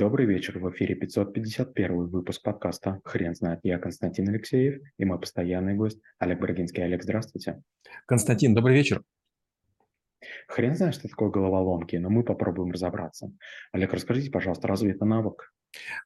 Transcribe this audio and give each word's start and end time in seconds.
Добрый 0.00 0.24
вечер, 0.24 0.58
в 0.58 0.70
эфире 0.70 0.94
551 0.94 2.06
выпуск 2.06 2.42
подкаста 2.42 3.02
«Хрен 3.04 3.34
знает». 3.34 3.60
Я 3.64 3.78
Константин 3.78 4.30
Алексеев 4.30 4.80
и 4.96 5.04
мой 5.04 5.20
постоянный 5.20 5.74
гость 5.74 6.00
Олег 6.18 6.40
Брагинский. 6.40 6.82
Олег, 6.82 7.02
здравствуйте. 7.02 7.60
Константин, 8.06 8.54
добрый 8.54 8.74
вечер. 8.74 9.02
Хрен 10.48 10.74
знает, 10.74 10.94
что 10.94 11.06
такое 11.06 11.28
головоломки, 11.28 11.96
но 11.96 12.08
мы 12.08 12.24
попробуем 12.24 12.72
разобраться. 12.72 13.30
Олег, 13.72 13.92
расскажите, 13.92 14.30
пожалуйста, 14.30 14.68
разве 14.68 14.92
это 14.92 15.04
навык? 15.04 15.52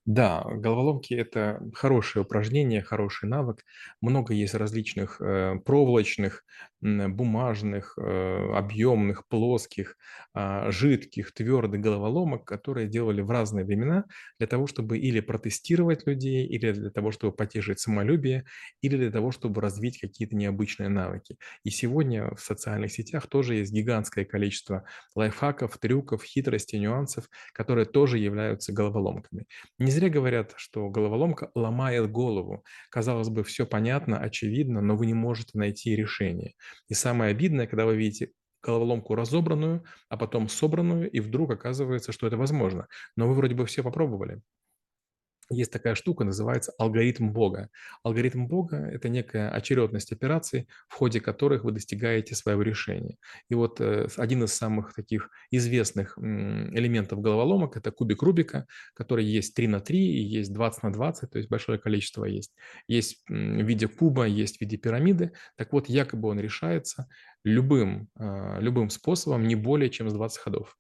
Да, 0.05 0.45
головоломки– 0.45 1.15
это 1.15 1.63
хорошее 1.73 2.25
упражнение, 2.25 2.83
хороший 2.83 3.29
навык. 3.29 3.65
Много 4.01 4.35
есть 4.35 4.55
различных 4.55 5.21
э, 5.21 5.61
проволочных, 5.65 6.45
бумажных, 6.85 7.97
э, 7.99 8.53
объемных, 8.55 9.27
плоских, 9.29 9.97
а, 10.35 10.71
жидких, 10.71 11.33
твердых 11.33 11.81
головоломок, 11.81 12.45
которые 12.45 12.89
делали 12.89 13.23
в 13.23 13.31
разные 13.31 13.65
времена 13.65 14.05
для 14.39 14.47
того, 14.47 14.67
чтобы 14.67 14.99
или 14.99 15.21
протестировать 15.21 16.07
людей, 16.07 16.47
или 16.47 16.73
для 16.73 16.91
того, 16.91 17.11
чтобы 17.11 17.33
потешить 17.35 17.81
самолюбие, 17.81 18.45
или 18.83 18.97
для 18.97 19.11
того, 19.11 19.31
чтобы 19.31 19.61
развить 19.61 19.99
какие-то 19.99 20.37
необычные 20.37 20.89
навыки. 20.89 21.37
И 21.65 21.71
сегодня 21.71 22.35
в 22.35 22.41
социальных 22.41 22.93
сетях 22.93 23.27
тоже 23.29 23.55
есть 23.55 23.73
гигантское 23.73 24.25
количество 24.25 24.85
лайфхаков, 25.15 25.79
трюков, 25.79 26.23
хитростей, 26.25 26.79
нюансов, 26.79 27.29
которые 27.53 27.87
тоже 27.87 28.19
являются 28.19 28.73
головоломками. 28.73 29.47
Не 29.79 29.91
зря 29.91 30.09
говорят, 30.09 30.53
что 30.57 30.89
головоломка 30.91 31.51
ломает 31.55 32.11
голову. 32.11 32.65
Казалось 32.91 33.29
бы, 33.29 33.45
все 33.45 33.67
понятно, 33.67 34.19
очевидно, 34.19 34.81
но 34.81 34.97
вы 34.97 35.07
не 35.07 35.15
можете 35.15 35.59
найти 35.59 35.95
решение. 35.97 36.55
И 36.89 36.95
самое 36.95 37.31
обидное, 37.31 37.67
когда 37.67 37.87
вы 37.87 37.97
видите 37.97 38.33
головоломку 38.63 39.15
разобранную, 39.15 39.85
а 40.09 40.17
потом 40.17 40.49
собранную, 40.49 41.11
и 41.11 41.21
вдруг 41.21 41.51
оказывается, 41.51 42.13
что 42.13 42.27
это 42.27 42.37
возможно. 42.37 42.89
Но 43.17 43.29
вы 43.29 43.35
вроде 43.35 43.55
бы 43.55 43.67
все 43.67 43.83
попробовали 43.83 44.41
есть 45.51 45.73
такая 45.73 45.95
штука, 45.95 46.25
называется 46.25 46.73
алгоритм 46.79 47.31
Бога. 47.31 47.69
Алгоритм 48.03 48.47
Бога– 48.47 48.77
это 48.93 49.09
некая 49.09 49.51
очередность 49.51 50.13
операций, 50.13 50.69
в 50.89 50.95
ходе 50.95 51.21
которых 51.21 51.65
вы 51.65 51.73
достигаете 51.73 52.35
своего 52.35 52.63
решения. 52.63 53.17
И 53.49 53.55
вот 53.55 53.81
э, 53.81 54.09
один 54.17 54.45
из 54.45 54.55
самых 54.55 54.95
таких 54.95 55.31
известных 55.51 56.19
элементов 56.19 57.21
головоломок– 57.21 57.77
это 57.77 57.91
кубик 57.91 58.23
Рубика, 58.23 58.67
который 58.95 59.25
есть 59.25 59.55
3 59.55 59.69
на 59.69 59.81
3 59.81 59.99
и 59.99 60.23
есть 60.23 60.53
20 60.53 60.83
на 60.83 60.93
20, 60.93 61.31
то 61.31 61.39
есть 61.39 61.51
большое 61.51 61.79
количество 61.79 62.25
есть. 62.25 62.55
Есть 62.89 63.23
в 63.29 63.33
виде 63.33 63.89
куба, 63.89 64.27
есть 64.27 64.59
в 64.59 64.61
виде 64.61 64.77
пирамиды. 64.77 65.33
Так 65.57 65.73
вот, 65.73 65.89
якобы 65.89 66.29
он 66.29 66.41
решается 66.41 67.09
любым, 67.45 68.09
а, 68.17 68.59
любым 68.61 68.91
способом 68.91 69.47
не 69.47 69.55
более 69.55 69.91
чем 69.91 70.09
с 70.09 70.15
20 70.15 70.39
ходов. 70.39 70.77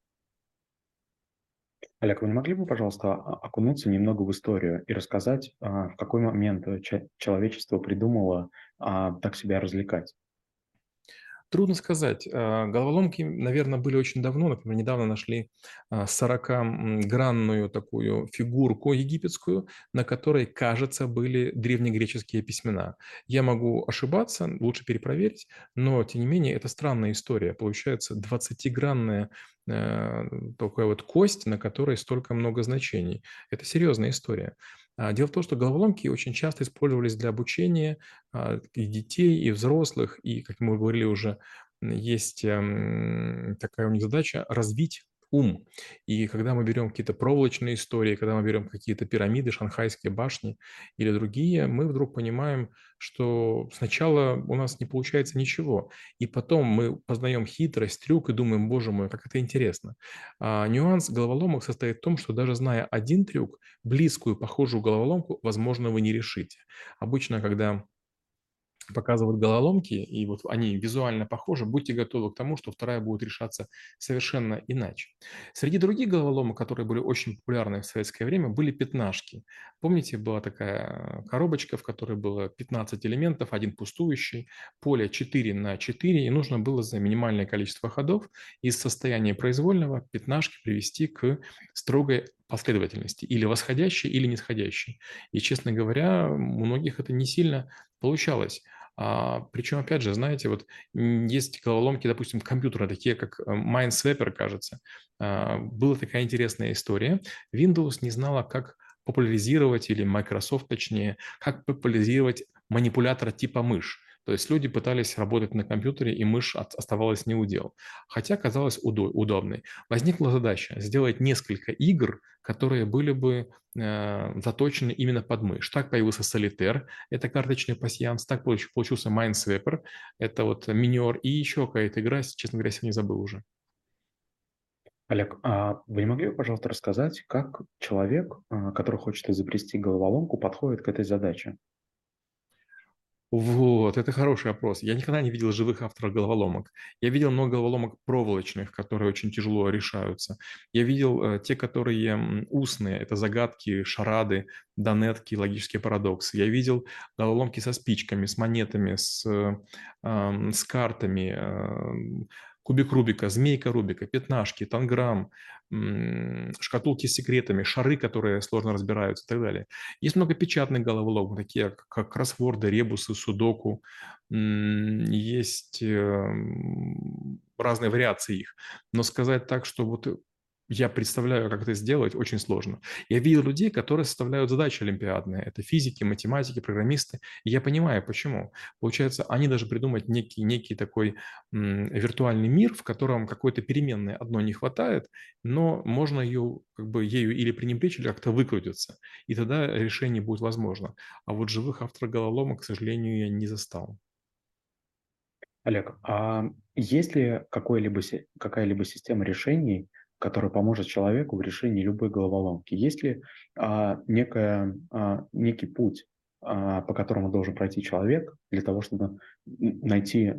Олег, 2.04 2.20
вы 2.20 2.28
не 2.28 2.34
могли 2.34 2.52
бы, 2.52 2.66
пожалуйста, 2.66 3.14
окунуться 3.14 3.88
немного 3.88 4.24
в 4.24 4.30
историю 4.30 4.84
и 4.86 4.92
рассказать, 4.92 5.52
а, 5.62 5.88
в 5.88 5.96
какой 5.96 6.20
момент 6.20 6.68
э, 6.68 6.80
человечество 7.16 7.78
придумало 7.78 8.50
а, 8.78 9.12
так 9.22 9.34
себя 9.34 9.58
развлекать? 9.58 10.12
Трудно 11.54 11.76
сказать. 11.76 12.26
А, 12.32 12.66
головоломки, 12.66 13.22
наверное, 13.22 13.78
были 13.78 13.94
очень 13.94 14.20
давно. 14.20 14.48
Например, 14.48 14.76
недавно 14.76 15.06
нашли 15.06 15.50
40-гранную 15.92 17.68
такую 17.68 18.26
фигурку 18.26 18.92
египетскую, 18.92 19.68
на 19.92 20.02
которой, 20.02 20.46
кажется, 20.46 21.06
были 21.06 21.52
древнегреческие 21.54 22.42
письмена. 22.42 22.96
Я 23.28 23.44
могу 23.44 23.84
ошибаться, 23.86 24.50
лучше 24.58 24.84
перепроверить, 24.84 25.46
но, 25.76 26.02
тем 26.02 26.22
не 26.22 26.26
менее, 26.26 26.54
это 26.54 26.66
странная 26.66 27.12
история. 27.12 27.54
Получается, 27.54 28.16
20-гранная 28.16 29.30
Э, 29.66 30.24
такая 30.58 30.86
вот 30.86 31.02
кость, 31.02 31.46
на 31.46 31.56
которой 31.58 31.96
столько 31.96 32.34
много 32.34 32.62
значений. 32.62 33.22
Это 33.50 33.64
серьезная 33.64 34.10
история. 34.10 34.56
А, 34.96 35.12
дело 35.12 35.26
в 35.28 35.32
том, 35.32 35.42
что 35.42 35.56
головоломки 35.56 36.08
очень 36.08 36.32
часто 36.34 36.64
использовались 36.64 37.16
для 37.16 37.30
обучения 37.30 37.98
а, 38.32 38.60
и 38.74 38.86
детей, 38.86 39.40
и 39.42 39.50
взрослых, 39.50 40.18
и, 40.22 40.42
как 40.42 40.60
мы 40.60 40.76
говорили 40.78 41.04
уже, 41.04 41.38
есть 41.82 42.44
эм, 42.44 43.56
такая 43.60 43.88
у 43.88 43.90
них 43.90 44.02
задача 44.02 44.46
развить 44.48 45.02
ум. 45.34 45.66
И 46.06 46.28
когда 46.28 46.54
мы 46.54 46.62
берем 46.64 46.88
какие-то 46.90 47.12
проволочные 47.12 47.74
истории, 47.74 48.14
когда 48.14 48.36
мы 48.36 48.42
берем 48.42 48.68
какие-то 48.68 49.04
пирамиды, 49.04 49.50
шанхайские 49.50 50.12
башни 50.12 50.56
или 50.96 51.10
другие, 51.10 51.66
мы 51.66 51.88
вдруг 51.88 52.14
понимаем, 52.14 52.70
что 52.98 53.68
сначала 53.72 54.36
у 54.36 54.54
нас 54.54 54.78
не 54.78 54.86
получается 54.86 55.36
ничего, 55.36 55.90
и 56.20 56.26
потом 56.26 56.66
мы 56.66 56.96
познаем 56.96 57.46
хитрость, 57.46 58.04
трюк 58.04 58.30
и 58.30 58.32
думаем, 58.32 58.68
боже 58.68 58.92
мой, 58.92 59.10
как 59.10 59.26
это 59.26 59.40
интересно. 59.40 59.96
А 60.38 60.68
нюанс 60.68 61.10
головоломок 61.10 61.64
состоит 61.64 61.98
в 61.98 62.00
том, 62.00 62.16
что 62.16 62.32
даже 62.32 62.54
зная 62.54 62.84
один 62.84 63.24
трюк, 63.24 63.58
близкую, 63.82 64.36
похожую 64.36 64.82
головоломку, 64.82 65.40
возможно, 65.42 65.90
вы 65.90 66.00
не 66.00 66.12
решите. 66.12 66.58
Обычно, 67.00 67.40
когда 67.40 67.84
показывают 68.92 69.40
головоломки, 69.40 69.94
и 69.94 70.26
вот 70.26 70.40
они 70.48 70.76
визуально 70.76 71.26
похожи, 71.26 71.64
будьте 71.64 71.92
готовы 71.92 72.32
к 72.32 72.36
тому, 72.36 72.56
что 72.56 72.72
вторая 72.72 73.00
будет 73.00 73.22
решаться 73.22 73.68
совершенно 73.98 74.62
иначе. 74.68 75.08
Среди 75.52 75.78
других 75.78 76.08
головоломок, 76.08 76.58
которые 76.58 76.86
были 76.86 76.98
очень 76.98 77.36
популярны 77.36 77.80
в 77.80 77.86
советское 77.86 78.24
время, 78.24 78.48
были 78.48 78.70
пятнашки. 78.70 79.44
Помните, 79.80 80.16
была 80.16 80.40
такая 80.40 81.24
коробочка, 81.28 81.76
в 81.76 81.82
которой 81.82 82.16
было 82.16 82.48
15 82.48 83.04
элементов, 83.06 83.52
один 83.52 83.74
пустующий, 83.76 84.48
поле 84.80 85.08
4 85.08 85.54
на 85.54 85.76
4, 85.76 86.26
и 86.26 86.30
нужно 86.30 86.58
было 86.58 86.82
за 86.82 86.98
минимальное 86.98 87.46
количество 87.46 87.88
ходов 87.88 88.28
из 88.62 88.78
состояния 88.78 89.34
произвольного 89.34 90.06
пятнашки 90.10 90.56
привести 90.64 91.06
к 91.06 91.38
строгой 91.74 92.26
последовательности, 92.46 93.24
или 93.24 93.44
восходящей, 93.44 94.10
или 94.10 94.26
нисходящей. 94.26 95.00
И, 95.32 95.40
честно 95.40 95.72
говоря, 95.72 96.28
у 96.30 96.36
многих 96.38 97.00
это 97.00 97.12
не 97.12 97.26
сильно 97.26 97.70
получалось. 98.04 98.62
А, 98.96 99.40
причем, 99.52 99.78
опять 99.78 100.02
же, 100.02 100.12
знаете, 100.12 100.50
вот 100.50 100.66
есть 100.92 101.62
головоломки, 101.64 102.06
допустим, 102.06 102.40
компьютера, 102.40 102.86
такие 102.86 103.14
как 103.14 103.40
э, 103.40 103.50
Minesweeper, 103.50 104.30
кажется. 104.30 104.78
А, 105.18 105.56
была 105.58 105.96
такая 105.96 106.22
интересная 106.22 106.72
история. 106.72 107.20
Windows 107.54 107.98
не 108.02 108.10
знала, 108.10 108.42
как 108.42 108.76
популяризировать, 109.04 109.88
или 109.88 110.04
Microsoft 110.04 110.68
точнее, 110.68 111.16
как 111.40 111.64
популяризировать 111.64 112.44
манипулятор 112.68 113.32
типа 113.32 113.62
мышь. 113.62 114.00
То 114.24 114.32
есть 114.32 114.48
люди 114.50 114.68
пытались 114.68 115.18
работать 115.18 115.54
на 115.54 115.64
компьютере, 115.64 116.14
и 116.14 116.24
мышь 116.24 116.56
оставалась 116.56 117.26
не 117.26 117.34
удел. 117.34 117.74
Хотя 118.08 118.36
казалось 118.36 118.78
удобной. 118.82 119.64
Возникла 119.88 120.30
задача 120.30 120.80
сделать 120.80 121.20
несколько 121.20 121.72
игр, 121.72 122.20
которые 122.40 122.84
были 122.86 123.12
бы 123.12 123.48
э, 123.76 124.40
заточены 124.40 124.92
именно 124.92 125.22
под 125.22 125.42
мышь. 125.42 125.68
Так 125.70 125.90
появился 125.90 126.22
Solitaire, 126.22 126.86
это 127.10 127.28
карточный 127.28 127.74
пассианс, 127.74 128.26
так 128.26 128.44
получился 128.44 129.10
Minesweeper, 129.10 129.80
это 130.18 130.44
вот 130.44 130.68
Minior, 130.68 131.18
и 131.20 131.28
еще 131.28 131.66
какая-то 131.66 132.00
игра, 132.00 132.22
честно 132.22 132.58
говоря, 132.58 132.70
сегодня 132.70 132.92
забыл 132.92 133.20
уже. 133.20 133.42
Олег, 135.08 135.38
а 135.42 135.82
вы 135.86 136.00
не 136.02 136.06
могли 136.06 136.28
бы, 136.28 136.36
пожалуйста, 136.36 136.70
рассказать, 136.70 137.24
как 137.26 137.60
человек, 137.78 138.38
а, 138.48 138.72
который 138.72 138.96
хочет 138.96 139.28
изобрести 139.28 139.78
головоломку, 139.78 140.38
подходит 140.38 140.82
к 140.82 140.88
этой 140.88 141.04
задаче? 141.04 141.58
Вот, 143.36 143.98
это 143.98 144.12
хороший 144.12 144.52
вопрос. 144.52 144.84
Я 144.84 144.94
никогда 144.94 145.20
не 145.20 145.28
видел 145.28 145.50
живых 145.50 145.82
авторов 145.82 146.12
головоломок. 146.12 146.70
Я 147.00 147.10
видел 147.10 147.32
много 147.32 147.50
головоломок 147.50 147.96
проволочных, 148.04 148.70
которые 148.70 149.08
очень 149.08 149.32
тяжело 149.32 149.70
решаются. 149.70 150.38
Я 150.72 150.84
видел 150.84 151.20
э, 151.20 151.40
те, 151.40 151.56
которые 151.56 152.46
устные, 152.48 152.96
это 152.96 153.16
загадки, 153.16 153.82
шарады, 153.82 154.46
донетки, 154.76 155.34
логические 155.34 155.80
парадоксы. 155.80 156.36
Я 156.36 156.46
видел 156.46 156.86
головоломки 157.18 157.58
со 157.58 157.72
спичками, 157.72 158.26
с 158.26 158.38
монетами, 158.38 158.94
с, 158.94 159.26
э, 159.26 159.56
с 160.52 160.62
картами, 160.62 161.34
э, 161.36 162.24
кубик 162.62 162.92
Рубика, 162.92 163.28
змейка 163.28 163.72
Рубика, 163.72 164.06
пятнашки, 164.06 164.64
танграмм, 164.64 165.30
шкатулки 166.60 167.06
с 167.06 167.14
секретами, 167.14 167.62
шары, 167.62 167.96
которые 167.96 168.42
сложно 168.42 168.72
разбираются 168.72 169.24
и 169.24 169.28
так 169.28 169.40
далее. 169.40 169.66
Есть 170.00 170.16
много 170.16 170.34
печатных 170.34 170.82
головоломок, 170.82 171.38
такие 171.38 171.76
как 171.88 172.12
кроссворды, 172.12 172.70
ребусы, 172.70 173.14
судоку. 173.14 173.82
Есть 174.30 175.82
эм, 175.82 177.40
разные 177.58 177.90
вариации 177.90 178.40
их. 178.40 178.54
Но 178.92 179.02
сказать 179.02 179.46
так, 179.46 179.66
что 179.66 179.84
вот 179.84 180.06
я 180.68 180.88
представляю, 180.88 181.50
как 181.50 181.62
это 181.62 181.74
сделать, 181.74 182.14
очень 182.14 182.38
сложно. 182.38 182.80
Я 183.08 183.18
видел 183.18 183.42
людей, 183.42 183.70
которые 183.70 184.04
составляют 184.04 184.50
задачи 184.50 184.82
олимпиадные. 184.82 185.42
Это 185.42 185.62
физики, 185.62 186.04
математики, 186.04 186.60
программисты. 186.60 187.20
И 187.44 187.50
я 187.50 187.60
понимаю, 187.60 188.04
почему. 188.04 188.52
Получается, 188.80 189.24
они 189.28 189.48
даже 189.48 189.66
придумать 189.66 190.08
некий, 190.08 190.42
некий 190.42 190.74
такой 190.74 191.16
м, 191.52 191.88
виртуальный 191.88 192.48
мир, 192.48 192.74
в 192.74 192.82
котором 192.82 193.26
какой-то 193.26 193.62
переменной 193.62 194.14
одной 194.16 194.44
не 194.44 194.52
хватает, 194.52 195.08
но 195.42 195.82
можно 195.84 196.20
ее, 196.20 196.60
как 196.74 196.88
бы, 196.88 197.04
ею 197.04 197.36
или 197.36 197.50
пренебречь, 197.50 197.98
или 197.98 198.06
как-то 198.08 198.30
выкрутиться. 198.32 198.98
И 199.26 199.34
тогда 199.34 199.66
решение 199.66 200.22
будет 200.22 200.40
возможно. 200.40 200.94
А 201.26 201.32
вот 201.34 201.48
живых 201.50 201.82
авторов 201.82 202.10
головоломок, 202.12 202.60
к 202.60 202.64
сожалению, 202.64 203.18
я 203.18 203.28
не 203.28 203.46
застал. 203.46 203.98
Олег, 205.62 205.98
а 206.02 206.44
есть 206.74 207.14
ли 207.14 207.42
какая-либо 207.50 208.02
система 208.84 209.24
решений, 209.24 209.88
который 210.24 210.48
поможет 210.48 210.86
человеку 210.86 211.36
в 211.36 211.42
решении 211.42 211.82
любой 211.82 212.08
головоломки? 212.08 212.72
Есть 212.74 213.02
ли 213.02 213.20
а, 213.58 214.00
некая, 214.06 214.74
а, 214.90 215.26
некий 215.34 215.66
путь, 215.66 216.06
а, 216.40 216.80
по 216.80 216.94
которому 216.94 217.30
должен 217.30 217.54
пройти 217.54 217.82
человек 217.82 218.34
для 218.50 218.62
того, 218.62 218.80
чтобы 218.80 219.18
найти, 219.44 220.32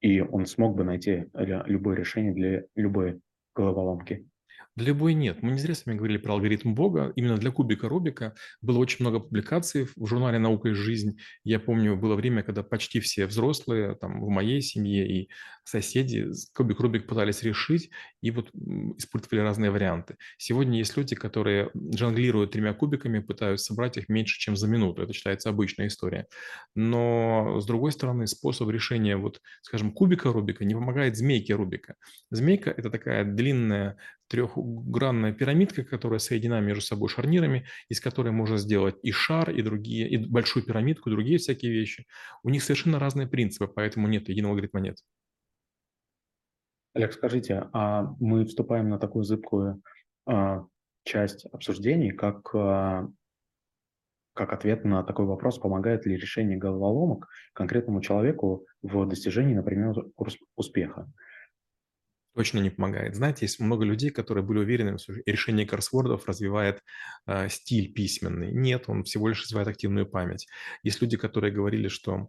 и 0.00 0.22
он 0.22 0.46
смог 0.46 0.74
бы 0.74 0.84
найти 0.84 1.26
любое 1.34 1.96
решение 1.96 2.32
для 2.32 2.64
любой 2.76 3.20
головоломки? 3.54 4.26
Для 4.76 4.88
любой 4.88 5.14
нет. 5.14 5.42
Мы 5.42 5.52
не 5.52 5.58
зря 5.58 5.74
с 5.74 5.86
вами 5.86 5.96
говорили 5.96 6.18
про 6.18 6.34
алгоритм 6.34 6.74
Бога. 6.74 7.12
Именно 7.16 7.36
для 7.36 7.50
кубика 7.50 7.88
Рубика 7.88 8.34
было 8.60 8.78
очень 8.78 8.98
много 9.00 9.20
публикаций 9.20 9.88
в 9.96 10.06
журнале 10.06 10.38
«Наука 10.38 10.68
и 10.68 10.72
жизнь». 10.72 11.18
Я 11.44 11.58
помню, 11.60 11.96
было 11.96 12.14
время, 12.14 12.42
когда 12.42 12.62
почти 12.62 13.00
все 13.00 13.26
взрослые, 13.26 13.96
там, 13.96 14.20
в 14.20 14.28
моей 14.28 14.60
семье 14.62 15.08
и 15.08 15.28
соседи 15.64 16.26
кубик 16.54 16.80
Рубик 16.80 17.06
пытались 17.06 17.42
решить 17.42 17.90
и 18.22 18.30
вот 18.30 18.50
испытывали 18.96 19.40
разные 19.40 19.70
варианты. 19.70 20.16
Сегодня 20.38 20.78
есть 20.78 20.96
люди, 20.96 21.14
которые 21.14 21.70
жонглируют 21.94 22.52
тремя 22.52 22.72
кубиками, 22.72 23.18
пытаются 23.18 23.66
собрать 23.66 23.96
их 23.96 24.08
меньше, 24.08 24.38
чем 24.38 24.56
за 24.56 24.66
минуту. 24.66 25.02
Это 25.02 25.12
считается 25.12 25.50
обычная 25.50 25.88
история. 25.88 26.26
Но, 26.74 27.60
с 27.60 27.66
другой 27.66 27.92
стороны, 27.92 28.26
способ 28.26 28.70
решения, 28.70 29.16
вот, 29.16 29.40
скажем, 29.62 29.92
кубика 29.92 30.32
Рубика 30.32 30.64
не 30.64 30.74
помогает 30.74 31.16
змейке 31.16 31.54
Рубика. 31.54 31.96
Змейка– 32.30 32.70
это 32.76 32.90
такая 32.90 33.24
длинная 33.24 33.96
трехгранная 34.28 35.32
пирамидка, 35.32 35.84
которая 35.84 36.18
соединена 36.18 36.60
между 36.60 36.82
собой 36.82 37.08
шарнирами, 37.08 37.66
из 37.88 38.00
которой 38.00 38.30
можно 38.30 38.58
сделать 38.58 38.96
и 39.02 39.10
шар, 39.10 39.50
и 39.50 39.62
другие, 39.62 40.08
и 40.08 40.16
большую 40.16 40.64
пирамидку, 40.64 41.08
и 41.08 41.12
другие 41.12 41.38
всякие 41.38 41.72
вещи. 41.72 42.06
У 42.42 42.50
них 42.50 42.62
совершенно 42.62 42.98
разные 42.98 43.26
принципы, 43.26 43.66
поэтому 43.66 44.06
нет 44.08 44.28
единого 44.28 44.52
алгоритма 44.52 44.80
нет. 44.80 44.96
Олег, 46.94 47.12
скажите, 47.12 47.68
а 47.72 48.14
мы 48.18 48.44
вступаем 48.44 48.88
на 48.88 48.98
такую 48.98 49.24
зыбкую 49.24 49.82
а, 50.26 50.64
часть 51.04 51.46
обсуждений, 51.46 52.10
как, 52.10 52.54
а, 52.54 53.08
как 54.34 54.52
ответ 54.52 54.84
на 54.84 55.02
такой 55.04 55.26
вопрос, 55.26 55.58
помогает 55.58 56.06
ли 56.06 56.16
решение 56.16 56.58
головоломок 56.58 57.28
конкретному 57.52 58.00
человеку 58.00 58.66
в 58.82 59.06
достижении, 59.06 59.54
например, 59.54 59.94
успеха? 60.56 61.10
Точно 62.38 62.60
не 62.60 62.70
помогает. 62.70 63.16
Знаете, 63.16 63.46
есть 63.46 63.58
много 63.58 63.84
людей, 63.84 64.10
которые 64.10 64.44
были 64.44 64.60
уверены, 64.60 64.96
что 64.96 65.12
решение 65.26 65.66
кроссвордов 65.66 66.28
развивает 66.28 66.80
э, 67.26 67.48
стиль 67.48 67.92
письменный. 67.92 68.52
Нет, 68.52 68.84
он 68.86 69.02
всего 69.02 69.26
лишь 69.26 69.42
развивает 69.42 69.66
активную 69.66 70.06
память. 70.06 70.46
Есть 70.84 71.02
люди, 71.02 71.16
которые 71.16 71.52
говорили, 71.52 71.88
что 71.88 72.28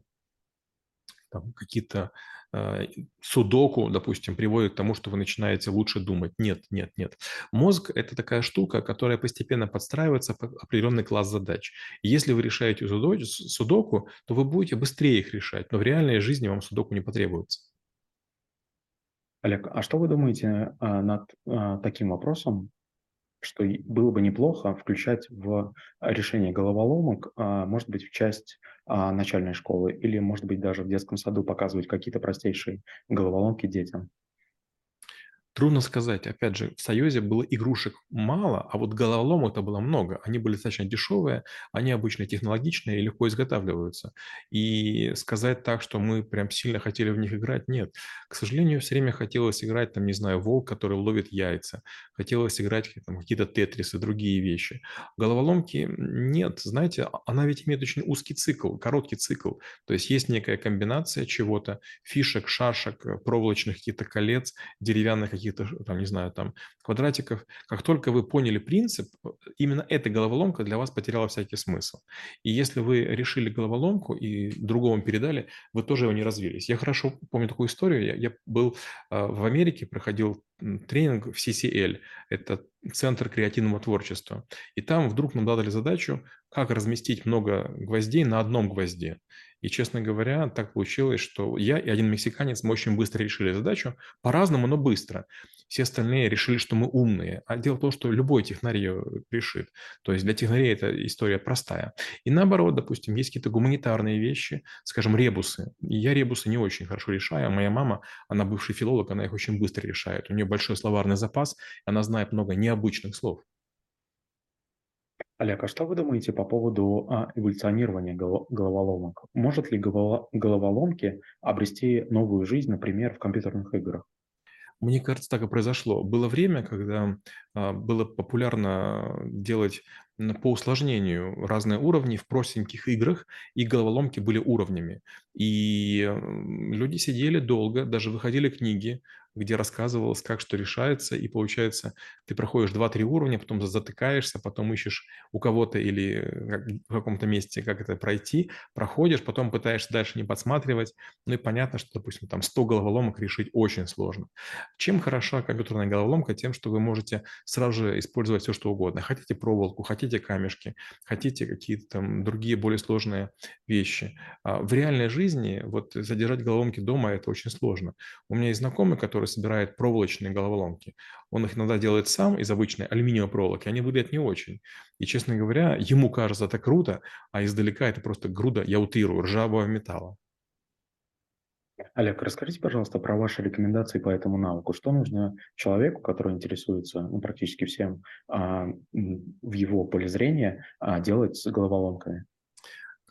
там, 1.31 1.53
какие-то 1.53 2.09
э, 2.51 2.87
судоку, 3.21 3.91
допустим, 3.91 4.35
приводят 4.35 4.73
к 4.73 4.77
тому, 4.77 4.95
что 4.95 5.11
вы 5.11 5.17
начинаете 5.17 5.69
лучше 5.69 5.99
думать. 5.99 6.33
Нет, 6.39 6.63
нет, 6.71 6.91
нет. 6.97 7.15
Мозг– 7.51 7.91
это 7.95 8.15
такая 8.15 8.41
штука, 8.41 8.81
которая 8.81 9.19
постепенно 9.19 9.67
подстраивается 9.67 10.33
под 10.33 10.55
определенный 10.55 11.03
класс 11.03 11.29
задач. 11.29 11.71
И 12.01 12.09
если 12.09 12.33
вы 12.33 12.41
решаете 12.41 12.87
судоку, 12.87 14.09
то 14.25 14.33
вы 14.33 14.43
будете 14.43 14.75
быстрее 14.75 15.19
их 15.19 15.35
решать, 15.35 15.71
но 15.71 15.77
в 15.77 15.83
реальной 15.83 16.19
жизни 16.19 16.47
вам 16.47 16.63
судоку 16.63 16.95
не 16.95 17.01
потребуется. 17.01 17.68
Олег, 19.41 19.67
а 19.71 19.81
что 19.81 19.97
вы 19.97 20.07
думаете 20.07 20.75
а, 20.79 21.01
над 21.01 21.29
а, 21.47 21.77
таким 21.77 22.09
вопросом, 22.09 22.69
что 23.41 23.65
было 23.85 24.11
бы 24.11 24.21
неплохо 24.21 24.75
включать 24.75 25.27
в 25.29 25.73
решение 26.01 26.53
головоломок, 26.53 27.31
а, 27.37 27.65
может 27.65 27.89
быть, 27.89 28.03
в 28.05 28.11
часть 28.11 28.59
начальной 28.87 29.53
школы 29.53 29.93
или, 29.93 30.19
может 30.19 30.45
быть, 30.45 30.61
даже 30.61 30.83
в 30.83 30.89
детском 30.89 31.17
саду 31.17 31.43
показывать 31.43 31.87
какие-то 31.87 32.19
простейшие 32.19 32.81
головоломки 33.09 33.67
детям? 33.67 34.09
Трудно 35.59 35.81
сказать. 35.81 36.25
Опять 36.25 36.55
же, 36.55 36.73
в 36.77 36.81
Союзе 36.81 37.19
было 37.19 37.43
игрушек 37.43 37.93
мало, 38.09 38.61
а 38.61 38.77
вот 38.77 38.93
головоломок-то 38.93 39.61
было 39.61 39.81
много. 39.81 40.21
Они 40.23 40.37
были 40.39 40.53
достаточно 40.53 40.85
дешевые, 40.85 41.43
они 41.73 41.91
обычно 41.91 42.25
технологичные 42.25 42.99
и 42.99 43.01
легко 43.01 43.27
изготавливаются. 43.27 44.13
И 44.51 45.13
сказать 45.15 45.63
так, 45.63 45.81
что 45.81 45.99
мы 45.99 46.23
прям 46.23 46.49
сильно 46.49 46.79
хотели 46.79 47.09
в 47.09 47.17
них 47.17 47.33
играть, 47.33 47.67
нет. 47.67 47.93
К 48.29 48.35
сожалению, 48.35 48.79
все 48.79 48.95
время 48.95 49.11
хотелось 49.11 49.61
играть, 49.61 49.91
там, 49.91 50.05
не 50.05 50.13
знаю, 50.13 50.39
волк, 50.39 50.65
который 50.65 50.95
ловит 50.97 51.27
яйца. 51.29 51.81
Хотелось 52.13 52.61
играть 52.61 52.89
там, 53.05 53.19
какие-то 53.19 53.45
тетрисы, 53.45 53.99
другие 53.99 54.39
вещи. 54.39 54.81
Головоломки 55.17 55.89
нет. 55.97 56.61
Знаете, 56.61 57.03
а, 57.03 57.19
она 57.25 57.45
ведь 57.45 57.67
имеет 57.67 57.81
очень 57.81 58.03
узкий 58.05 58.33
цикл, 58.33 58.77
короткий 58.77 59.17
цикл. 59.17 59.55
То 59.85 59.93
есть 59.93 60.09
есть 60.09 60.29
некая 60.29 60.55
комбинация 60.55 61.25
чего-то, 61.25 61.81
фишек, 62.03 62.47
шашек, 62.47 63.03
проволочных 63.25 63.75
каких-то 63.75 64.05
колец, 64.05 64.53
деревянных 64.79 65.31
каких-то, 65.31 65.48
там, 65.51 65.99
не 65.99 66.05
знаю, 66.05 66.31
там, 66.31 66.53
квадратиков. 66.83 67.45
Как 67.67 67.83
только 67.83 68.11
вы 68.11 68.23
поняли 68.23 68.57
принцип, 68.57 69.07
именно 69.57 69.85
эта 69.89 70.09
головоломка 70.09 70.63
для 70.63 70.77
вас 70.77 70.91
потеряла 70.91 71.27
всякий 71.27 71.57
смысл. 71.57 71.99
И 72.43 72.51
если 72.51 72.79
вы 72.79 73.03
решили 73.03 73.49
головоломку 73.49 74.15
и 74.15 74.51
другому 74.59 75.01
передали, 75.01 75.47
вы 75.73 75.83
тоже 75.83 76.05
его 76.05 76.13
не 76.13 76.23
развились. 76.23 76.69
Я 76.69 76.77
хорошо 76.77 77.13
помню 77.31 77.47
такую 77.47 77.67
историю. 77.67 78.05
Я, 78.05 78.15
я 78.15 78.31
был 78.45 78.75
э, 79.11 79.25
в 79.25 79.45
Америке, 79.45 79.85
проходил 79.85 80.43
тренинг 80.87 81.27
в 81.27 81.47
CCL. 81.47 81.99
Это 82.29 82.63
Центр 82.93 83.29
креативного 83.29 83.79
творчества. 83.79 84.45
И 84.75 84.81
там 84.81 85.09
вдруг 85.09 85.35
нам 85.35 85.45
дали 85.45 85.69
задачу, 85.69 86.23
как 86.49 86.71
разместить 86.71 87.25
много 87.25 87.69
гвоздей 87.77 88.23
на 88.23 88.39
одном 88.39 88.69
гвозде. 88.69 89.19
И, 89.61 89.69
честно 89.69 90.01
говоря, 90.01 90.47
так 90.49 90.73
получилось, 90.73 91.19
что 91.19 91.57
я 91.57 91.77
и 91.77 91.89
один 91.89 92.07
мексиканец, 92.07 92.63
мы 92.63 92.71
очень 92.71 92.95
быстро 92.95 93.23
решили 93.23 93.51
задачу, 93.51 93.95
по-разному, 94.21 94.67
но 94.67 94.77
быстро. 94.77 95.25
Все 95.67 95.83
остальные 95.83 96.29
решили, 96.29 96.57
что 96.57 96.75
мы 96.75 96.87
умные. 96.87 97.43
А 97.45 97.57
дело 97.57 97.75
в 97.75 97.79
том, 97.79 97.91
что 97.91 98.11
любой 98.11 98.43
технарь 98.43 98.77
ее 98.77 99.03
решит. 99.29 99.69
То 100.01 100.13
есть 100.13 100.25
для 100.25 100.33
технарей 100.33 100.73
эта 100.73 101.05
история 101.05 101.37
простая. 101.37 101.93
И 102.23 102.31
наоборот, 102.31 102.75
допустим, 102.75 103.15
есть 103.15 103.29
какие-то 103.29 103.49
гуманитарные 103.49 104.19
вещи, 104.19 104.63
скажем, 104.83 105.15
ребусы. 105.15 105.73
Я 105.81 106.13
ребусы 106.13 106.49
не 106.49 106.57
очень 106.57 106.85
хорошо 106.85 107.11
решаю, 107.11 107.47
а 107.47 107.49
моя 107.51 107.69
мама, 107.69 108.01
она 108.27 108.45
бывший 108.45 108.73
филолог, 108.73 109.11
она 109.11 109.25
их 109.25 109.33
очень 109.33 109.59
быстро 109.59 109.85
решает. 109.85 110.29
У 110.29 110.33
нее 110.33 110.45
большой 110.45 110.75
словарный 110.75 111.17
запас, 111.17 111.55
она 111.85 112.01
знает 112.01 112.31
много 112.31 112.55
необычных 112.55 113.15
слов. 113.15 113.41
Олег, 115.39 115.63
а 115.63 115.67
что 115.69 115.85
вы 115.85 115.95
думаете 115.95 116.33
по 116.33 116.43
поводу 116.43 117.07
а, 117.09 117.31
эволюционирования 117.33 118.13
головоломок? 118.13 119.23
Может 119.33 119.71
ли 119.71 119.79
головоломки 119.79 121.21
обрести 121.39 122.05
новую 122.09 122.45
жизнь, 122.45 122.69
например, 122.69 123.13
в 123.13 123.19
компьютерных 123.19 123.73
играх? 123.73 124.03
Мне 124.81 124.99
кажется, 124.99 125.29
так 125.29 125.41
и 125.41 125.47
произошло. 125.47 126.03
Было 126.03 126.27
время, 126.27 126.61
когда 126.63 127.17
а, 127.53 127.71
было 127.71 128.03
популярно 128.03 129.17
делать 129.23 129.81
по 130.41 130.51
усложнению 130.51 131.47
разные 131.47 131.79
уровни 131.79 132.17
в 132.17 132.27
простеньких 132.27 132.89
играх, 132.89 133.25
и 133.55 133.65
головоломки 133.65 134.19
были 134.19 134.39
уровнями. 134.39 134.99
И 135.33 136.01
люди 136.03 136.97
сидели 136.97 137.39
долго, 137.39 137.85
даже 137.85 138.09
выходили 138.09 138.49
книги, 138.49 139.01
где 139.35 139.55
рассказывалось, 139.55 140.21
как 140.21 140.39
что 140.41 140.57
решается, 140.57 141.15
и 141.15 141.27
получается, 141.27 141.93
ты 142.25 142.35
проходишь 142.35 142.71
2-3 142.71 143.03
уровня, 143.03 143.39
потом 143.39 143.61
затыкаешься, 143.61 144.39
потом 144.39 144.73
ищешь 144.73 145.05
у 145.31 145.39
кого-то 145.39 145.79
или 145.79 146.79
в 146.87 146.93
каком-то 146.93 147.25
месте, 147.25 147.61
как 147.61 147.81
это 147.81 147.95
пройти, 147.95 148.51
проходишь, 148.73 149.23
потом 149.23 149.51
пытаешься 149.51 149.91
дальше 149.91 150.17
не 150.17 150.23
подсматривать, 150.23 150.93
ну 151.25 151.35
и 151.35 151.37
понятно, 151.37 151.79
что, 151.79 151.89
допустим, 151.93 152.27
там 152.27 152.41
100 152.41 152.65
головоломок 152.65 153.19
решить 153.19 153.49
очень 153.53 153.87
сложно. 153.87 154.27
Чем 154.77 154.99
хороша 154.99 155.41
компьютерная 155.41 155.87
головоломка? 155.87 156.33
Тем, 156.33 156.53
что 156.53 156.69
вы 156.69 156.79
можете 156.79 157.23
сразу 157.45 157.71
же 157.71 157.99
использовать 157.99 158.43
все, 158.43 158.53
что 158.53 158.71
угодно. 158.71 159.01
Хотите 159.01 159.35
проволоку, 159.35 159.83
хотите 159.83 160.19
камешки, 160.19 160.75
хотите 161.03 161.45
какие-то 161.45 161.87
там 161.89 162.23
другие 162.23 162.55
более 162.55 162.77
сложные 162.77 163.29
вещи. 163.67 164.17
А 164.43 164.61
в 164.61 164.73
реальной 164.73 165.09
жизни 165.09 165.61
вот 165.63 165.93
задержать 165.93 166.43
головоломки 166.43 166.79
дома– 166.79 167.11
это 167.13 167.29
очень 167.29 167.51
сложно. 167.51 167.93
У 168.29 168.35
меня 168.35 168.49
есть 168.49 168.59
знакомый, 168.59 168.97
который 168.97 169.18
собирает 169.27 169.75
проволочные 169.77 170.31
головоломки. 170.31 170.95
Он 171.31 171.45
их 171.45 171.57
иногда 171.57 171.77
делает 171.77 172.07
сам 172.07 172.37
из 172.37 172.49
обычной 172.49 172.85
алюминиевой 172.85 173.29
проволоки, 173.29 173.67
они 173.67 173.81
выглядят 173.81 174.11
не 174.11 174.19
очень. 174.19 174.61
И, 174.97 175.05
честно 175.05 175.35
говоря, 175.35 175.75
ему 175.79 176.09
кажется 176.09 176.45
это 176.45 176.59
круто, 176.59 177.01
а 177.31 177.43
издалека 177.43 177.87
это 177.87 178.01
просто 178.01 178.29
груда, 178.29 178.63
я 178.63 178.79
утрирую, 178.79 179.21
ржавого 179.21 179.65
металла. 179.65 180.17
Олег, 181.93 182.21
расскажите, 182.21 182.59
пожалуйста, 182.59 182.99
про 182.99 183.15
ваши 183.15 183.41
рекомендации 183.41 183.99
по 183.99 184.09
этому 184.09 184.37
навыку. 184.37 184.73
Что 184.73 184.91
нужно 184.91 185.35
человеку, 185.55 186.01
который 186.01 186.33
интересуется 186.33 187.01
ну, 187.01 187.21
практически 187.21 187.65
всем 187.65 188.03
а, 188.27 188.67
в 188.91 189.53
его 189.53 189.85
поле 189.85 190.07
зрения, 190.07 190.65
а, 190.79 190.99
делать 190.99 191.37
с 191.37 191.49
головоломками? 191.49 192.25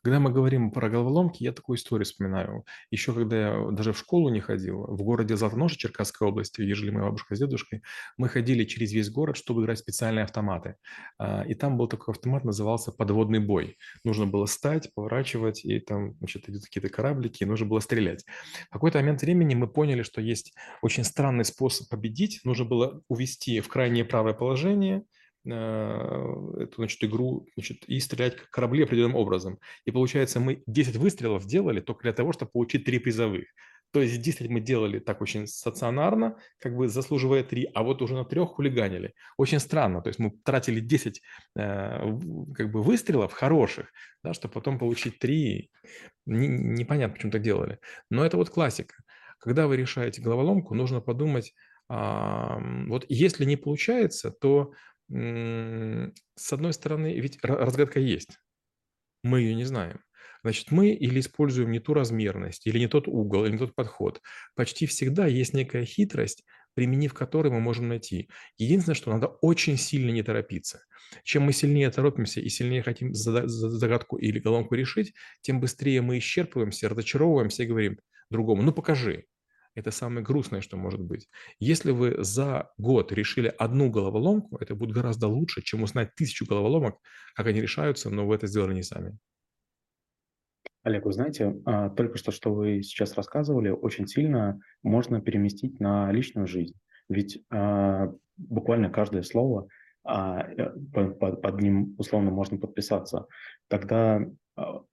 Когда 0.03 0.21
мы 0.21 0.31
говорим 0.31 0.71
про 0.71 0.89
головоломки, 0.89 1.43
я 1.43 1.53
такую 1.53 1.77
историю 1.77 2.05
вспоминаю. 2.05 2.65
Еще 2.91 3.13
когда 3.13 3.37
я 3.37 3.71
даже 3.71 3.93
в 3.93 3.99
школу 3.99 4.29
не 4.29 4.41
ходил, 4.41 4.87
в 4.87 5.03
городе 5.03 5.37
Златоноша 5.37 5.77
Черкасской 5.77 6.29
области, 6.29 6.61
где 6.61 6.75
жили 6.75 6.91
моя 6.91 7.07
бабушка 7.07 7.35
с 7.35 7.39
дедушкой, 7.39 7.83
мы 8.17 8.29
ходили 8.29 8.65
через 8.65 8.93
весь 8.93 9.11
город, 9.11 9.37
чтобы 9.37 9.63
играть 9.63 9.79
в 9.79 9.83
специальные 9.83 10.25
автоматы. 10.25 10.77
А, 11.19 11.43
и 11.43 11.55
там 11.55 11.77
был 11.77 11.89
такой 11.89 12.13
автомат, 12.13 12.45
назывался 12.45 12.93
«Подводный 12.93 13.41
бой». 13.41 13.77
Нужно 14.05 14.27
было 14.27 14.47
стать, 14.47 14.93
поворачивать, 14.95 15.65
и 15.65 15.81
там 15.81 16.15
значит, 16.19 16.49
идут 16.49 16.65
какие-то 16.65 16.89
кораблики, 16.89 17.43
и 17.43 17.47
нужно 17.47 17.67
было 17.67 17.81
стрелять. 17.81 18.25
В 18.69 18.73
какой-то 18.73 18.99
момент 18.99 19.23
времени 19.23 19.55
мы 19.55 19.69
поняли, 19.69 20.03
что 20.03 20.21
есть 20.21 20.55
очень 20.83 21.05
странный 21.05 21.45
способ 21.45 21.89
победить. 21.89 22.41
Нужно 22.45 22.65
было 22.65 23.03
увести 23.09 23.61
в 23.61 23.69
крайнее 23.69 24.05
правое 24.05 24.35
положение– 24.35 25.03
эту 25.45 26.73
значит, 26.77 27.03
игру 27.05 27.47
значит, 27.57 27.85
и 27.87 28.01
стрелять 28.01 28.37
как 28.37 28.51
корабли 28.51 28.83
определенным 28.83 29.17
образом. 29.17 29.59
И 29.85 29.91
получается, 29.91 30.41
мы 30.41 30.63
10 30.67 30.97
выстрелов 30.97 31.47
делали 31.47 31.81
только 31.81 32.03
для 32.03 32.13
того, 32.13 32.33
чтобы 32.33 32.51
получить 32.51 32.85
3 32.85 32.99
призовых. 32.99 33.45
То 33.91 34.03
есть 34.03 34.21
10 34.21 34.51
мы 34.51 34.61
делали 34.61 34.99
так 34.99 35.23
очень 35.23 35.47
стационарно, 35.47 36.37
как 36.59 36.77
бы 36.77 36.89
заслуживая 36.89 37.43
3, 37.43 37.71
а 37.75 37.83
вот 37.83 38.03
уже 38.03 38.15
на 38.15 38.25
трех 38.25 38.51
хулиганили. 38.51 39.15
Очень 39.39 39.61
странно. 39.61 40.03
То 40.03 40.09
есть 40.09 40.19
мы 40.19 40.31
тратили 40.45 40.81
10 40.81 41.23
э, 41.57 42.19
как 42.55 42.71
бы 42.71 42.83
выстрелов 42.83 43.33
хороших, 43.33 43.91
да, 44.23 44.35
чтобы 44.35 44.53
потом 44.53 44.79
получить 44.79 45.19
3. 45.19 45.71
непонятно, 46.27 47.15
почему 47.15 47.33
так 47.33 47.43
делали. 47.43 47.79
Но 48.11 48.27
это 48.27 48.37
вот 48.37 48.51
классика. 48.51 48.95
Когда 49.39 49.67
вы 49.67 49.77
решаете 49.77 50.21
головоломку, 50.21 50.75
нужно 50.75 51.01
подумать, 51.01 51.55
вот 51.89 53.07
если 53.09 53.45
не 53.45 53.57
получается, 53.57 54.31
то 54.31 54.73
с 55.11 56.53
одной 56.53 56.73
стороны, 56.73 57.19
ведь 57.19 57.39
разгадка 57.43 58.01
есть. 58.01 58.39
Мы 59.23 59.41
ее 59.41 59.55
не 59.55 59.65
знаем. 59.65 60.01
Значит, 60.43 60.71
мы 60.71 60.91
или 60.91 61.21
используем 61.21 61.73
не 61.73 61.81
ту 61.81 61.95
размерность, 61.95 62.67
или 62.67 62.79
не 62.79 62.89
тот 62.89 63.09
угол, 63.09 63.45
или 63.45 63.53
не 63.53 63.59
тот 63.59 63.75
подход. 63.75 64.21
Почти 64.55 64.87
всегда 64.87 65.27
есть 65.27 65.53
некая 65.53 65.85
хитрость, 65.85 66.45
применив 66.75 67.13
которую 67.13 67.53
мы 67.53 67.61
можем 67.61 67.89
найти. 67.89 68.29
Единственное, 68.57 68.95
что 68.95 69.13
надо 69.13 69.27
очень 69.27 69.77
сильно 69.77 70.11
не 70.11 70.23
торопиться. 70.23 70.83
Чем 71.25 71.43
мы 71.43 71.53
сильнее 71.53 71.91
торопимся 71.91 72.41
и 72.41 72.49
сильнее 72.49 72.83
хотим 72.83 73.15
загадку 73.15 74.17
или 74.17 74.39
головку 74.39 74.75
решить, 74.77 75.13
тем 75.41 75.61
быстрее 75.61 76.03
мы 76.03 76.19
исчерпываемся, 76.19 76.89
разочаровываемся 76.89 77.65
и 77.65 77.67
говорим 77.67 77.99
другому, 78.31 78.63
ну 78.63 78.73
покажи. 78.73 79.25
Это 79.79 79.93
самое 79.93 80.27
грустное, 80.27 80.61
что 80.61 80.77
может 80.77 81.01
быть. 81.01 81.29
Если 81.61 81.93
вы 81.93 82.17
за 82.25 82.73
год 82.79 83.13
решили 83.13 83.55
одну 83.59 83.91
головоломку, 83.91 84.57
это 84.57 84.75
будет 84.75 84.91
гораздо 84.91 85.29
лучше, 85.29 85.63
чем 85.63 85.85
узнать 85.85 86.17
тысячу 86.17 86.47
головоломок, 86.47 86.97
как 87.37 87.47
они 87.47 87.61
решаются, 87.61 88.11
но 88.11 88.27
вы 88.27 88.35
это 88.35 88.49
сделали 88.49 88.75
не 88.75 88.83
сами. 88.83 89.17
Олег, 90.83 91.05
вы 91.05 91.13
знаете, 91.13 91.55
а, 91.65 91.91
только 91.91 92.19
что, 92.19 92.33
что 92.33 92.53
вы 92.53 92.83
сейчас 92.83 93.15
рассказывали, 93.15 93.69
очень 93.69 94.09
сильно 94.09 94.59
можно 94.83 95.21
переместить 95.21 95.79
на 95.79 96.11
личную 96.11 96.49
жизнь. 96.49 96.75
Ведь 97.09 97.41
а, 97.49 98.13
буквально 98.37 98.91
каждое 98.91 99.23
слово, 99.23 99.69
а, 100.03 100.41
э, 100.41 100.71
под 100.93 101.61
ним 101.61 101.95
условно 101.99 102.33
можно 102.33 102.59
подписаться. 102.59 103.29
Тогда 103.69 104.27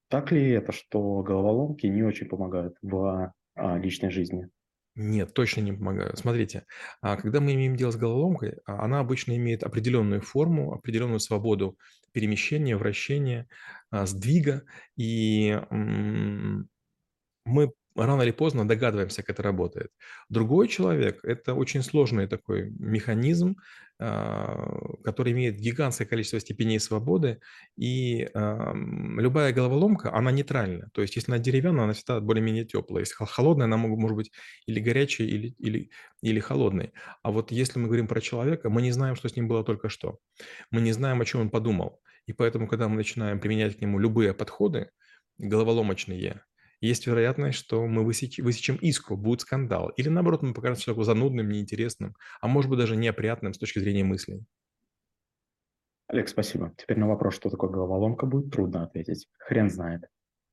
так 0.10 0.32
ли 0.32 0.52
это, 0.52 0.72
что 0.72 1.24
головоломки 1.24 1.88
не 1.88 2.04
очень 2.04 2.28
помогают 2.28 2.76
в 2.84 3.34
личной 3.58 4.12
жизни? 4.12 4.48
Нет, 4.98 5.34
точно 5.34 5.60
не 5.62 5.74
помогают. 5.74 6.18
Смотрите, 6.18 6.66
а, 7.02 7.18
когда 7.18 7.42
мы 7.42 7.54
имеем 7.54 7.76
дело 7.76 7.92
с 7.92 7.98
головоломкой, 7.98 8.60
а, 8.66 8.86
она 8.86 9.00
обычно 9.02 9.36
имеет 9.36 9.64
определенную 9.64 10.22
форму, 10.22 10.74
определенную 10.74 11.20
свободу 11.20 11.78
перемещения, 12.14 12.78
вращения, 12.78 13.48
а, 13.92 14.06
сдвига, 14.06 14.64
и 14.96 15.60
мы 17.46 17.72
рано 17.96 18.22
или 18.24 18.32
поздно 18.32 18.68
догадываемся, 18.68 19.22
как 19.22 19.32
это 19.32 19.44
работает. 19.44 19.92
Другой 20.30 20.68
человек– 20.68 21.20
это 21.24 21.54
очень 21.54 21.82
сложный 21.82 22.28
такой 22.28 22.70
механизм, 22.72 23.58
а, 23.98 24.68
который 25.04 25.32
имеет 25.32 25.56
гигантское 25.58 26.06
количество 26.06 26.40
степеней 26.40 26.80
свободы, 26.80 27.40
и 27.78 28.30
любая 28.34 29.54
головоломка, 29.54 30.14
она 30.14 30.32
нейтральна. 30.32 30.90
То 30.94 31.02
есть, 31.02 31.16
если 31.16 31.32
она 31.32 31.40
деревянная, 31.40 31.86
она 31.86 31.94
всегда 31.94 32.20
более-менее 32.20 32.66
теплая. 32.66 33.04
Если 33.04 33.16
холодная, 33.16 33.66
она 33.66 33.78
может 33.78 34.18
быть 34.18 34.32
или 34.66 34.80
горячей, 34.80 35.26
или, 35.28 35.56
или, 35.60 35.92
или 36.22 36.40
холодной. 36.40 36.92
А 37.24 37.32
вот 37.32 37.52
если 37.52 37.80
мы 37.80 37.88
говорим 37.88 38.08
про 38.08 38.20
человека, 38.20 38.70
мы 38.70 38.82
не 38.82 38.92
знаем, 38.92 39.16
что 39.16 39.30
с 39.30 39.36
ним 39.36 39.48
было 39.48 39.64
только 39.64 39.90
что. 39.90 40.20
Мы 40.72 40.82
не 40.82 40.92
знаем, 40.92 41.22
о 41.22 41.26
чем 41.26 41.42
он 41.42 41.50
подумал. 41.50 42.02
И 42.28 42.34
поэтому, 42.34 42.68
когда 42.68 42.88
мы 42.90 42.98
начинаем 42.98 43.40
применять 43.40 43.78
к 43.78 43.82
нему 43.82 44.00
любые 44.00 44.34
подходы, 44.34 44.90
головоломочные, 45.38 46.42
есть 46.82 47.08
вероятность, 47.08 47.58
что 47.58 47.86
мы 47.88 48.04
высеч, 48.04 48.40
высечем 48.40 48.76
иску, 48.76 49.18
будет 49.18 49.42
скандал. 49.42 49.90
Или 49.90 50.10
наоборот, 50.10 50.42
мы 50.42 50.54
покажем 50.54 50.78
человеку 50.78 51.04
занудным, 51.04 51.50
неинтересным, 51.50 52.16
а 52.42 52.48
может 52.48 52.70
быть 52.70 52.80
даже 52.80 52.96
неопрятным 52.96 53.54
с 53.54 53.58
точки 53.58 53.80
зрения 53.80 54.04
мыслей. 54.04 54.46
Олег, 56.08 56.30
спасибо. 56.30 56.74
Теперь 56.78 57.00
на 57.00 57.08
вопрос, 57.08 57.36
что 57.36 57.50
такое 57.50 57.70
головоломка, 57.70 58.26
будет 58.26 58.52
трудно 58.52 58.84
ответить. 58.84 59.28
Хрен 59.40 59.70
знает. 59.70 60.04